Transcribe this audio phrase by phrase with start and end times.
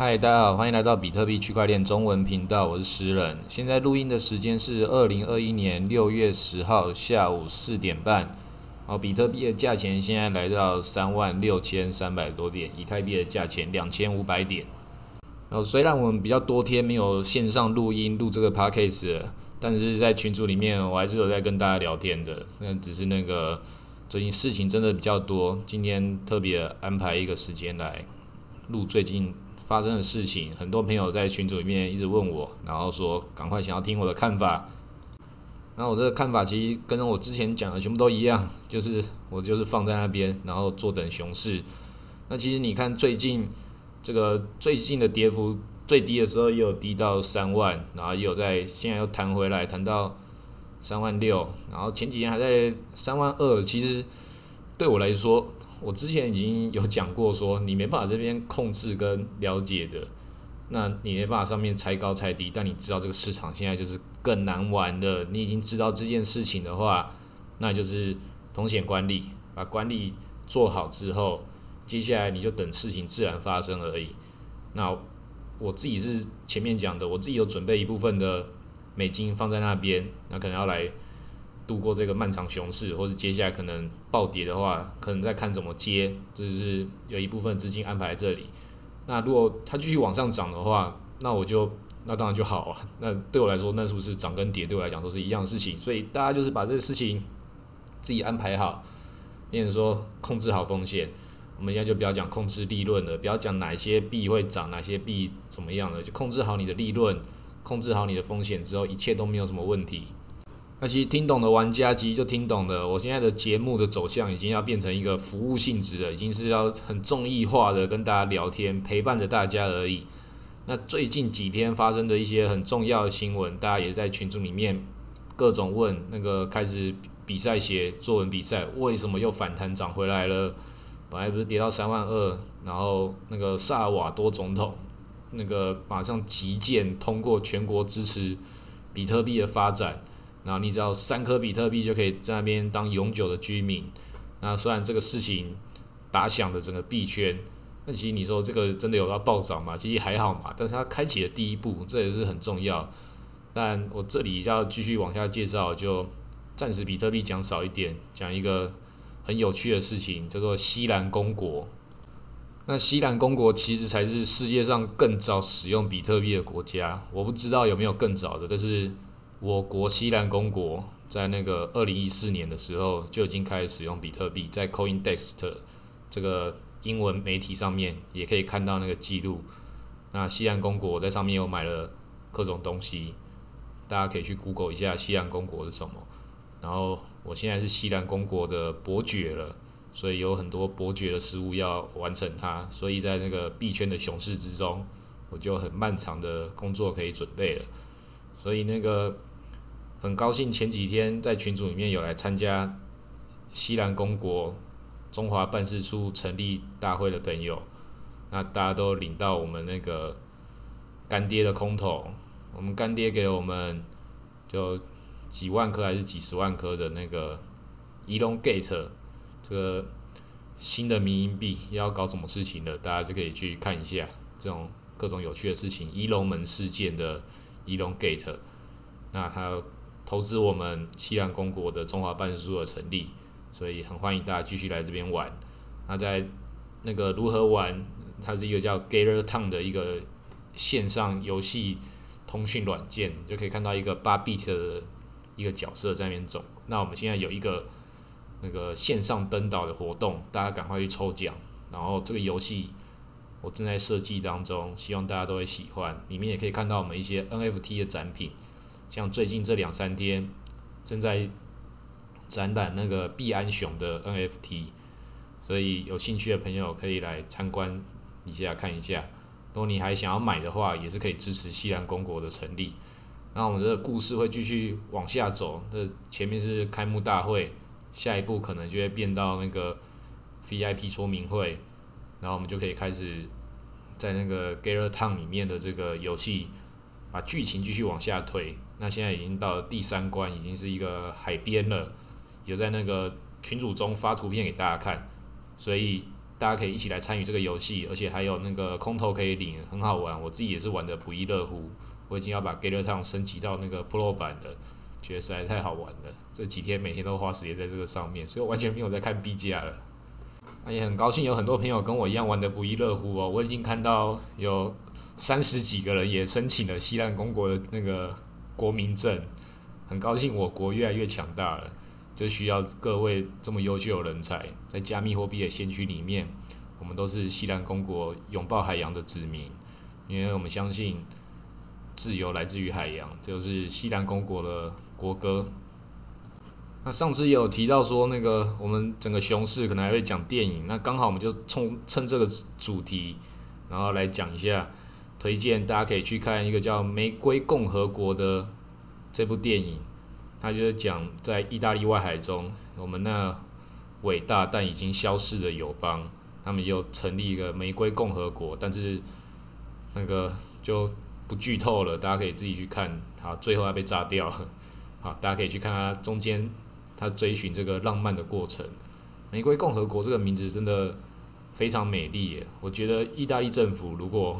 [0.00, 3.36] 嗨，大家好，欢迎来到比特币区块链中文频道，我是诗人。
[3.50, 8.34] 现在录音的时间是二零二一年六月十号下午四点半。
[8.86, 14.64] 哦，比特币的价钱现在来到三万六千三百多点，以太币的价钱两千五百点。
[15.50, 19.26] 哦，虽然我们比较多天没有线上录音录这个 podcast，
[19.60, 22.46] 但是在群组里面我还是有在跟大家聊天的。
[22.58, 23.60] 那只是那个
[24.08, 28.06] 最近事情真的比较多，今天特别安排一个时间来
[28.68, 29.34] 录最近。
[29.70, 34.68] 发生的事情，很多朋友在群组里面一直问我，然后说赶快想要听我的看法。
[35.76, 41.62] 那我这个看法其实跟我之前讲的全部都一样，就是我就是放在那边，然后坐等熊市。
[42.28, 43.48] 那其实你看最近
[44.02, 50.16] 这个最近的跌幅最低的时候也有低到三万，然后也有在现在又弹回来，弹到
[50.80, 53.62] 三万六，然后前几天还在三万二。
[53.62, 54.04] 其实
[54.76, 55.46] 对我来说，
[55.82, 60.06] 我之前已经有讲过，说你没办法这边控制跟了解的，
[60.68, 65.24] 那你没办法上面猜高猜低，但你知道这个市场现在就是更难玩的。
[65.30, 67.10] 你已经知道这件事情的话，
[67.58, 68.16] 那就是
[68.52, 70.12] 风险管理，把管理
[70.46, 71.44] 做好之后，
[71.86, 74.10] 接下来你就等事情自然发生而已。
[74.74, 74.96] 那
[75.58, 78.46] 我自己是前面讲的，我自己有准备一部分的
[78.94, 80.90] 美金放在那边，那可能要来。
[81.70, 88.46] 度过这个漫长熊市，或是接下来可能暴跌的话，可能再看怎么接，就是有一部分资金安排在这里。
[89.06, 91.70] 那如果它继续往上涨的话，那我就
[92.06, 92.88] 那当然就好啊。
[92.98, 95.80] 那对我来说，那是不是涨跟跌对我来讲都是一样的事情？
[95.80, 97.22] 所以大家就是把这个事情
[98.00, 98.82] 自己安排好，
[99.48, 101.08] 变成说控制好风险。
[101.56, 107.20] 我们现在就不要讲控制利润了，不要讲哪些币会涨，哪些币怎么样了，就控制好你的利润，
[107.62, 110.08] 控制好你的风险之后，一切都没有什么问题。
[110.82, 112.88] 那其实听懂的玩家其实就听懂的。
[112.88, 120.06] 我现在的节目的走向已经要变成一个服务性质的，已经是要很综艺化的跟大家聊天，陪伴着大家而已。
[120.64, 124.82] 那最近几天发生的一些很重要的新闻，大家也在群组里面
[125.36, 126.94] 各种问，那个开始
[127.26, 130.54] 比赛写作文比赛，为什么又反弹涨回来了？
[131.10, 134.74] 本来不是跌到三万二，然后那个萨尔瓦多总统
[135.32, 138.38] 那个马上急件通过全国支持
[138.94, 140.00] 比特币的发展。
[140.42, 143.84] 然后你只要三颗比特币就可以在那边当永久的居民。
[144.40, 145.54] 那虽然这个事情
[146.10, 147.38] 打响了整个币圈，
[147.84, 149.76] 那其实你说这个真的有要暴涨吗？
[149.76, 150.54] 其实还好嘛。
[150.56, 152.90] 但是它开启了第一步，这也是很重要。
[153.52, 156.08] 但我这里要继续往下介绍，就
[156.56, 158.72] 暂时比特币讲少一点，讲一个
[159.22, 161.68] 很有趣的事情，叫做西兰公国。
[162.64, 167.02] 那西兰公国其实才是世界上更早使用比特币的国家。
[167.12, 168.90] 我不知道有没有更早的，但是。
[169.40, 175.54] 我国西兰公国在那个二零一四年的时候就已经开始使用比特币，在 CoinDesk
[176.10, 179.40] 这个英文媒体上面也可以看到那个记录。
[180.12, 181.90] 那西兰公国在上面有买了
[182.30, 183.14] 各种东西，
[183.88, 185.94] 大家可以去 Google 一下西兰公国是什么。
[186.60, 189.56] 然后我现在是西兰公国的伯爵了，
[189.90, 194.84] 所以有很多伯爵的事务要完成它，所以在那个币圈的熊市之中，
[195.30, 197.64] 我就很漫长的工作可以准备了。
[198.36, 199.16] 所以那个。
[200.00, 202.78] 很高兴前几天在群组里面有来参加
[203.50, 204.56] 西兰公国
[205.12, 207.62] 中华办事处成立大会的朋友，
[208.30, 210.16] 那大家都领到我们那个
[211.06, 212.06] 干爹的空投，
[212.54, 213.84] 我们干爹给了我们
[214.48, 214.80] 就
[215.28, 217.38] 几万颗还是几十万颗的那个
[218.06, 218.88] Elongate
[219.42, 219.86] 这个
[220.56, 224.08] 新的民营币要搞什么事情的，大家就可以去看一下
[224.38, 227.22] 这种各种有趣的事情，一龙门事件的
[227.66, 228.38] Elongate，
[229.12, 229.62] 那还有。
[230.10, 233.10] 投资我们西兰公国的中华办事处的成立，
[233.52, 235.32] 所以很欢迎大家继续来这边玩。
[235.86, 236.26] 那在
[236.82, 237.86] 那个如何玩，
[238.20, 240.00] 它是一个叫 Gather Town 的一个
[240.56, 241.78] 线上游戏
[242.26, 244.82] 通讯软件，就可以看到一个八 bit 的
[245.36, 246.44] 一个角色在那边走。
[246.66, 247.66] 那我们现在有一个
[248.42, 251.32] 那个线上登岛的活动，大家赶快去抽奖。
[251.70, 252.70] 然后这个游戏
[253.42, 256.04] 我正在设计当中，希望大家都会喜欢。
[256.08, 258.32] 里面也可以看到我们一些 NFT 的展品。
[258.90, 260.28] 像最近这两三天
[260.84, 261.30] 正在
[262.28, 264.66] 展览那个毕安雄的 NFT，
[265.40, 267.82] 所以有兴趣的朋友可以来参观
[268.24, 269.08] 一下看一下。
[269.54, 272.74] 如果你还想要买的话，也是可以支持西兰公国的成立。
[273.32, 277.52] 那我们这个故事会继续往下走，这前面是开幕大会，
[277.92, 279.78] 下一步可能就会变到那个
[280.44, 281.58] VIP 说明会，
[282.20, 283.28] 然后我们就可以开始
[283.96, 286.48] 在那个 Gather Town 里面的这个游戏，
[287.12, 288.56] 把剧情继续往下推。
[288.78, 291.92] 那现在已经到了第三关，已经是一个海边了，
[292.44, 295.08] 有在那个群组中发图片给大家看，
[295.56, 296.04] 所以
[296.38, 300.20] 大家可以一起来参与这个游戏，而且还有那个空投可以领，很好玩。
[300.20, 301.70] 我自己也是玩的不亦乐乎。
[302.08, 304.56] 我已经要把 g a t e r Town 升级到那个 Pro 版的，
[305.00, 306.14] 觉得实在太好玩了。
[306.32, 309.76] 这几天每天都花时间在这个上面，所以我完全没有在看 B 价了。
[310.68, 313.28] 也很高兴有很多朋友跟我一样玩的不亦乐乎哦。
[313.28, 314.74] 我已经看到有
[315.16, 318.14] 三十几个人也申请了西兰公国的那个
[318.56, 319.20] 国民证，
[319.88, 321.72] 很高兴我国越来越强大了，
[322.14, 326.28] 就需要各位这么优秀的人才，在加密货币的先驱里面，
[326.78, 329.50] 我们都是西兰公国拥抱海洋的子民，
[330.08, 331.04] 因为我们相信
[331.96, 335.48] 自由来自于海洋，这就是西兰公国的国歌。
[336.82, 342.26] 那上次有提到说，那个我们整个熊市可能还会讲电影，那刚好我们就冲趁这个
[342.58, 343.16] 主题，
[343.68, 344.70] 然后来讲一下，
[345.18, 348.48] 推荐大家可以去看一个叫《玫瑰共和国》的
[349.12, 349.78] 这部电影，
[350.40, 353.38] 它就是讲在意大利外海中，我们那
[354.00, 356.10] 伟大但已经消逝的友邦，
[356.42, 359.02] 他们又成立一个玫瑰共和国，但是
[359.92, 360.90] 那个就
[361.28, 364.30] 不剧透了，大家可以自己去看，好，最后还被炸掉，
[365.02, 366.48] 好，大家可以去看它中间。
[367.00, 368.64] 他追寻这个浪漫的过程，
[369.30, 370.94] 玫瑰共和国这个名字真的
[371.54, 372.46] 非常美丽耶！
[372.60, 374.38] 我觉得意大利政府如果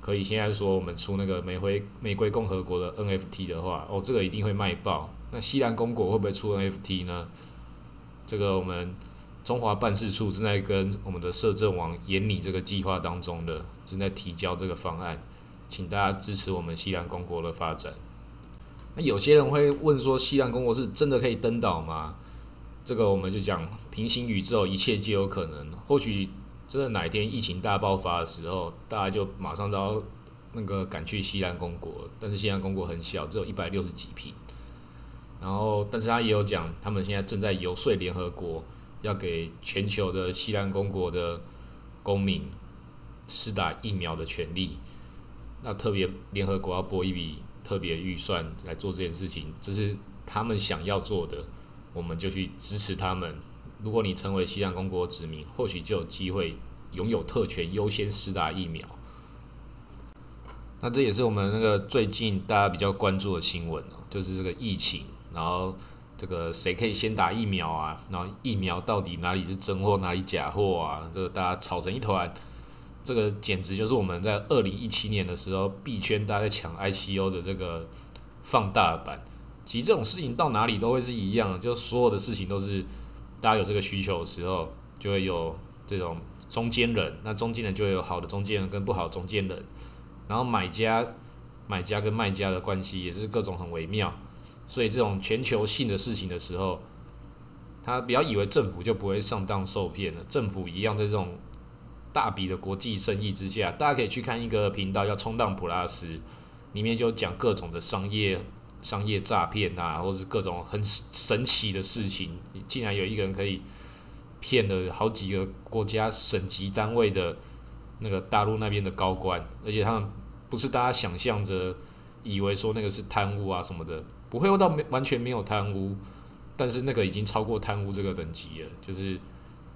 [0.00, 5.08] 可以现在说我们出那个玫瑰玫瑰共和国的 NFT 的话，哦，这个一定会卖爆。
[5.30, 7.28] 那西兰公国会不会出 NFT 呢？
[8.26, 8.92] 这个我们
[9.44, 15.22] 中华办事处正在跟我们的摄政王研拟这个计划当中的，正在提交这个方案，
[15.68, 17.94] 请大家支持我们西兰公国的发展。
[19.00, 22.16] 有些人会问说，西兰公国是真的可以登岛吗？
[22.84, 25.72] 这个我们就讲平行宇宙，一切皆有可能。
[25.86, 26.28] 或许
[26.68, 30.02] 真的哪一天疫情大爆发的时候，大家就马上都要
[30.54, 32.08] 那个赶去西兰公国。
[32.18, 34.32] 但是西兰公国很小，只有一百六十几平。
[35.40, 38.62] 然后，但是他也有讲，他们现在正在游说联合国，
[39.02, 41.40] 要给全球的西兰公国的
[42.02, 42.42] 公民
[43.28, 44.78] 施打疫苗的权利。
[45.62, 47.38] 那特别联合国要拨一笔。
[47.70, 49.96] 特别预算来做这件事情，这是
[50.26, 51.44] 他们想要做的，
[51.94, 53.36] 我们就去支持他们。
[53.80, 56.56] 如果你成为西藏公国殖民，或许就有机会
[56.94, 58.84] 拥有特权，优先施打疫苗。
[60.80, 65.76] 那这也是我们那个最近大家比较关注的新闻哦，就是这个疫情，然后
[66.18, 68.02] 这个谁可以先打疫苗啊？
[68.10, 71.08] 然后疫苗到底哪里是真货，哪里假货啊？
[71.12, 72.34] 这个大家吵成一团。
[73.02, 77.88] 这个简直就是我们在二零一七年的时候，币圈大家在抢 ICO 的这个
[78.42, 79.24] 放大版。
[79.64, 82.84] 其实这种事情到哪里都会是一样，就所有的事情都是
[83.40, 85.56] 大家有这个需求的时候，就会有
[85.86, 86.18] 这种
[86.48, 87.18] 中间人。
[87.22, 89.64] 那中间人就会有好的中间人跟不好中间人，
[90.28, 91.06] 然后买家、
[91.66, 94.12] 买家跟卖家的关系也是各种很微妙。
[94.66, 96.80] 所以这种全球性的事情的时候，
[97.82, 101.38] 他不要以为政府就不会上当受骗了，政府一样在这种。
[102.12, 106.20] 大笔的国际生意之下，大家可以去看一个频道叫“冲浪普拉斯”，
[106.74, 108.44] 里面就讲各种的商业、
[108.82, 112.38] 商业诈骗啊，或是各种很神奇的事情。
[112.66, 113.62] 竟然有一个人可以
[114.40, 117.36] 骗了好几个国家省级单位的
[118.00, 120.08] 那个大陆那边的高官，而且他们
[120.48, 121.76] 不是大家想象着
[122.22, 125.96] 以为说那个是贪污啊什么的，不会到没完全没有贪污，
[126.56, 129.20] 但是那个已经超过贪污这个等级了，就是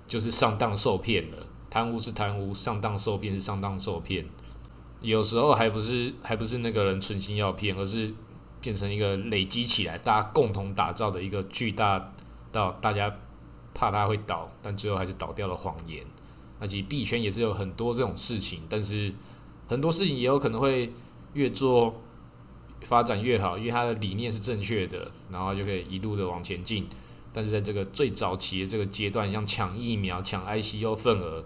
[0.08, 1.36] 就是上当受骗了。
[1.74, 4.24] 贪污是贪污，上当受骗是上当受骗，
[5.00, 8.14] 有时候还不是还不是那个人存心要骗，而是
[8.60, 12.12] 变成一个累积起来，大家共同打造的一个巨大
[12.52, 13.12] 到大家
[13.74, 16.06] 怕他会倒，但最后还是倒掉了谎言。
[16.60, 19.12] 那其实币圈也是有很多这种事情，但是
[19.66, 20.92] 很多事情也有可能会
[21.32, 22.00] 越做
[22.82, 26.86] 发展越好，因为它的理念是正确的，然后就可以一路的往前进。
[27.32, 31.44] 但是在这个最早期的这个阶段，像抢疫苗、抢 ICU 份额。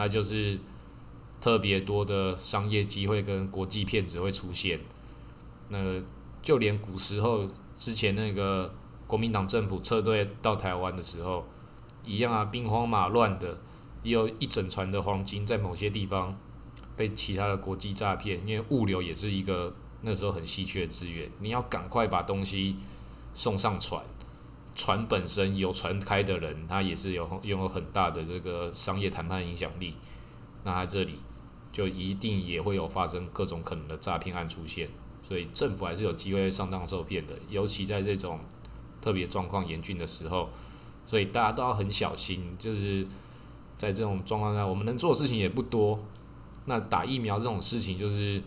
[0.00, 0.58] 那就是
[1.42, 4.80] 特别多的商业机会跟国际骗子会出现。
[5.68, 6.02] 那
[6.40, 8.72] 就连古时候之前那个
[9.06, 11.44] 国民党政府撤退到台湾的时候，
[12.02, 13.60] 一样啊，兵荒马乱的，
[14.02, 16.34] 也有一整船的黄金在某些地方
[16.96, 22.76] 被其他的国际诈骗，因为物流也是一个那时候很稀缺的资源，你要赶快把东西
[23.34, 24.02] 送上船。
[24.80, 29.94] 船本身有船开的人，他也是有拥有很大的这个商业谈判影响力。
[30.64, 31.18] 那他这里
[31.70, 34.88] 就一定也会有发生各种可能的诈骗案出现，
[35.22, 38.40] 所以政府还是有机会上当受骗的，尤其在这种
[39.02, 40.48] 特别状况严峻的时候，
[41.04, 42.56] 所以大家都要很小心。
[42.58, 43.06] 就是
[43.76, 46.00] 在这种状况下，我们能做的事情也不多。
[46.64, 48.42] 那打疫苗这种事情，就是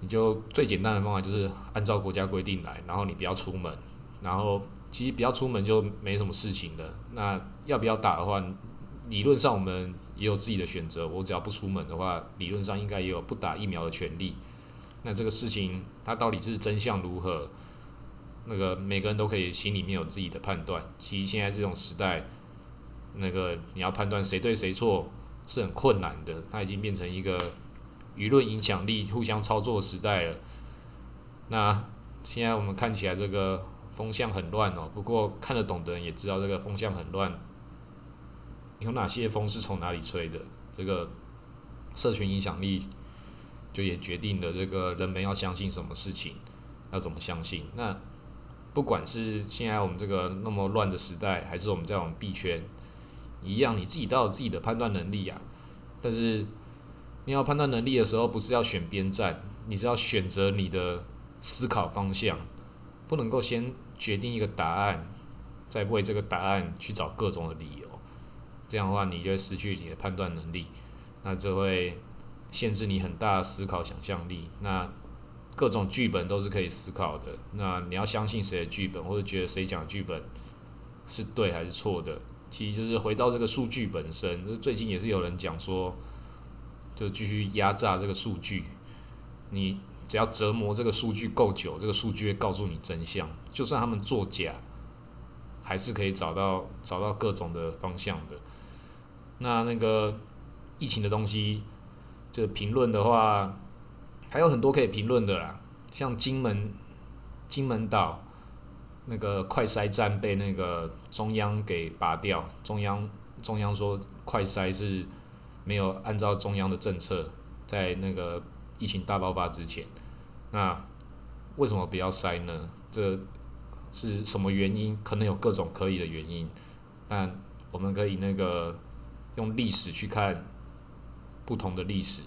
[0.00, 3.72] 你就最简单的方法就是按照国家规定来，然后你不要出门，
[4.20, 4.60] 然后。
[4.90, 6.96] 其实不要出门就没什么事情的。
[7.12, 8.42] 那要不要打的话，
[9.10, 14.36] 理论上我们也有自己的选择，我只要不出门的话，理论上应该也有不打疫苗的权利。
[15.02, 17.48] 那这个事情它到底是真相如何？
[18.46, 20.82] 那个每个人都可以心里面有自己的判断。
[20.98, 22.26] 其实现在这种时代，
[23.14, 25.10] 那个你要判断谁对谁错
[25.46, 26.42] 是很困难的。
[26.50, 27.38] 它已经变成一个
[28.16, 30.36] 舆论影响力互相操作的时代了。
[31.48, 31.84] 那
[32.22, 37.38] 现在我们看起来这个风向很乱哦，不过看得懂的人也知道这个风向很乱。
[38.80, 40.40] 有哪些风是从哪里吹的？
[40.76, 41.10] 这个
[41.94, 42.86] 社群影响力
[43.72, 46.34] 就也决定了这个人们要相信什么事情，
[46.92, 47.64] 要怎么相信。
[47.74, 47.98] 那
[48.72, 52.62] 不管是现在我们这个那么乱的时代，还是我们在往币圈
[53.42, 55.40] 一样，你自己都有自己的判断能力啊。
[56.00, 56.46] 但是
[57.24, 61.04] 你要判断能力的时候，不是要选边站，你是要选择你的
[61.40, 62.38] 思考方向，
[63.08, 65.08] 不能够先决定一个答案，
[65.68, 67.88] 再为这个答案去找各种的理由。
[68.68, 70.66] 这样的话，你就会失去你的判断能力，
[71.24, 71.98] 那这会
[72.50, 74.50] 限制你很大的思考想象力。
[74.60, 74.88] 那
[75.56, 80.22] 各种剧本都是可以思考的，那你要相信谁的剧本，或者觉得谁讲剧本
[81.06, 84.54] 是对还是错的，其实就是回到这个数据本身。
[84.60, 85.96] 最近也是有人讲说，
[86.94, 88.64] 就继续压榨这个数据，
[89.50, 94.54] 你只要折磨这个数据够久，这个数据会告诉你真相，就算他们作假，
[95.62, 98.34] 还是可以找到找到各种的方向的。
[99.38, 100.18] 那那个
[100.78, 101.62] 疫情的东西，
[102.32, 103.54] 就评论的话，
[104.30, 105.60] 还有很多可以评论的啦。
[105.92, 106.70] 像金门
[107.46, 108.22] 金门岛
[109.06, 113.08] 那个快筛站被那个中央给拔掉，中央
[113.42, 115.06] 中央说快筛是
[115.64, 117.30] 没有按照中央的政策，
[117.66, 118.42] 在那个
[118.78, 119.84] 疫情大爆发之前，
[120.52, 120.84] 那
[121.56, 122.70] 为什么不要筛呢？
[122.90, 123.18] 这
[123.92, 124.96] 是什么原因？
[125.04, 126.48] 可能有各种可以的原因，
[127.08, 127.38] 但
[127.70, 128.78] 我们可以那个。
[129.36, 130.44] 用历史去看
[131.46, 132.22] 不同的历史，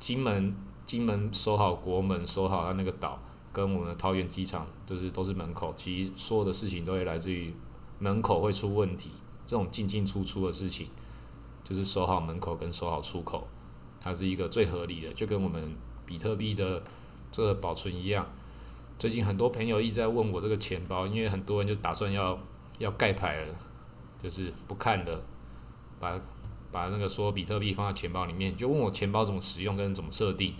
[0.00, 3.20] 金门金门守好国门，守好它那个岛，
[3.52, 5.74] 跟我们的桃园机场就是都是门口。
[5.76, 7.52] 其实所有的事情都会来自于
[7.98, 9.10] 门口会出问题，
[9.44, 10.88] 这种进进出出的事情，
[11.62, 13.46] 就是守好门口跟守好出口，
[14.00, 15.76] 它是一个最合理的，就跟我们
[16.06, 16.82] 比特币的
[17.30, 18.26] 这个保存一样。
[18.98, 22.38] 最近很多朋友一直在问我这个钱包，因为很多人就打算要
[22.78, 23.54] 要盖牌了，
[24.22, 25.22] 就是不看了。
[26.00, 26.20] 把
[26.70, 30.54] 把那个说比特币放在钱包里面，就问我钱包怎么使用跟怎么设定。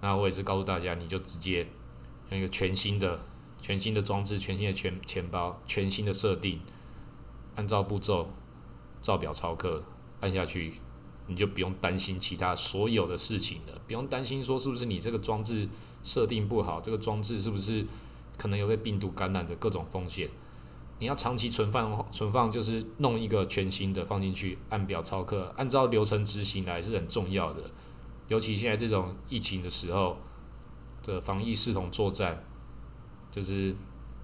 [0.00, 1.66] 那我也是告诉大家，你就直接
[2.30, 3.20] 用一个全新的、
[3.60, 6.60] 全新的装置、全新的钱钱包、全新的设定，
[7.56, 8.30] 按照步骤
[9.02, 9.84] 照表操课
[10.20, 10.74] 按下去，
[11.30, 15.68] 你就不用担心其他所有的事情了，不用担心说是不是你这个装置
[16.02, 17.86] 设定不好，这个装置是不是
[18.36, 20.28] 可能有被病毒感染的各种风险。
[20.98, 27.70] 你要长期存放，存放就是弄一个全新的放进去，按表操课，按照流程执行来是很重要的。
[28.26, 30.16] 尤其现在这种疫情的时候，
[31.04, 32.44] 的防疫系统作战，
[33.30, 33.76] 就是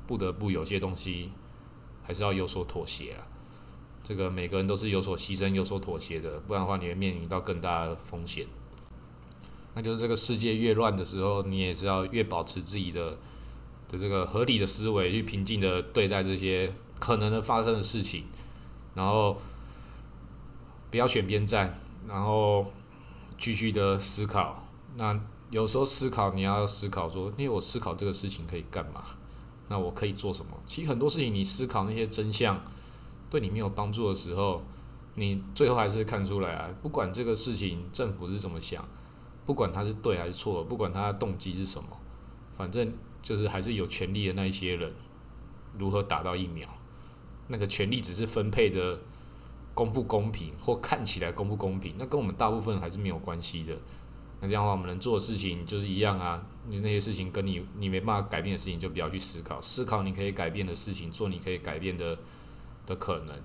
[0.09, 1.31] 不得不有些东西
[2.03, 3.36] 还是要有所妥协啊。
[4.07, 8.47] 这个每个人都是有所牺牲、有所妥协的，不然的话你会面临到更大的风险。
[9.75, 13.19] 那就是这个世界越乱的时候，你也是要越保持自己的。
[13.89, 18.25] 的这个合理的思维去平静的对待这些可能的发生的事情，
[18.97, 19.37] 然后
[20.91, 21.73] 不要选边站，
[22.09, 22.73] 然后
[23.39, 24.67] 继续的思考。
[24.97, 25.17] 那
[25.53, 29.05] 有时候思考你要思考说，因为我思考这个事情可以干嘛？
[29.69, 30.61] 那我可以做什么？
[30.67, 32.61] 其实很多事情你思考那些真相
[33.31, 34.63] 对你没有帮助的时候，
[35.15, 36.69] 你最后还是看出来啊。
[36.83, 38.87] 不管这个事情政府是怎么想，
[39.45, 41.89] 不管他是对还是错，不管他的动机是什么，
[42.53, 42.93] 反正。
[43.23, 44.95] 就是还是有权利的那一些人，
[45.77, 46.69] 如何打到疫苗？
[47.49, 49.01] 那个权利只是分配的
[49.75, 53.77] 公不公平，或看起来公不公平，那跟我们大部分还是没有关系的。
[54.41, 56.41] 那这样的话，我们能做的事情就是一样啊。
[56.69, 59.61] 你那些事情跟你你没办法改变的事情，就不要去思考。
[59.61, 62.17] 思考你可以改变的事情，做你可以改变的
[62.87, 63.37] 的可能。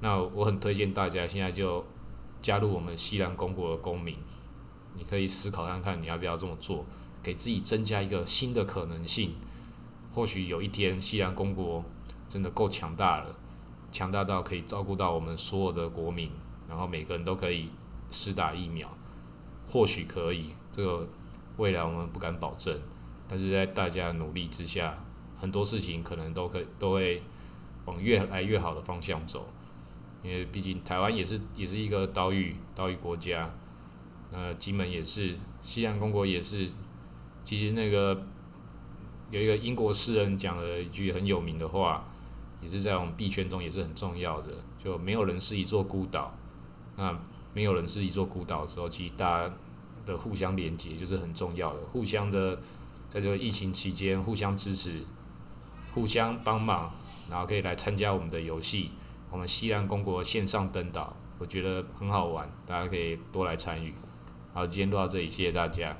[0.00, 1.84] 那我很推荐大家现在就
[2.40, 4.16] 加入我们西兰公国的公民，
[4.96, 6.84] 你可以思考看看你要不要这么做。
[7.22, 9.34] 给自己增加一个新的可能性，
[10.12, 11.84] 或许有一天西兰公国
[12.28, 13.38] 真的够强大了，
[13.92, 16.28] 强大到可以照顾到我们所有的国民，
[16.68, 17.70] 然后每个人都可以
[18.10, 18.88] 施打疫苗，
[19.64, 21.08] 或许可以，这个
[21.58, 22.76] 未来我们不敢保证，
[23.28, 24.98] 但是在大家努力之下，
[25.40, 27.22] 很多事情可能都可都会
[27.84, 29.48] 往越来越好的方向走，
[30.22, 33.50] 因为毕竟台湾也是也是一个岛屿岛屿国家，
[34.30, 36.70] 呃，金门也是，西兰公国也是。
[37.44, 38.22] 其实那个
[39.32, 42.04] 有一个英国诗人讲了一句很有名的话，
[42.60, 46.32] 也是在我们币圈中也是很重要的，就没有人是一座孤岛。
[46.96, 47.18] 那
[47.52, 49.54] 没有人是一座孤岛的时候，其实大家
[50.06, 52.60] 的互相连接就是很重要的，互相的
[53.10, 55.02] 在这个疫情期间互相支持、
[55.92, 56.92] 互相帮忙，
[57.32, 58.90] 然后可以来参加我们的游戏。
[59.30, 63.94] 我们西兰公国线上登岛，我觉得很好玩，大家可以多来参与。
[64.52, 65.96] 好，今天录到这里，谢谢大家。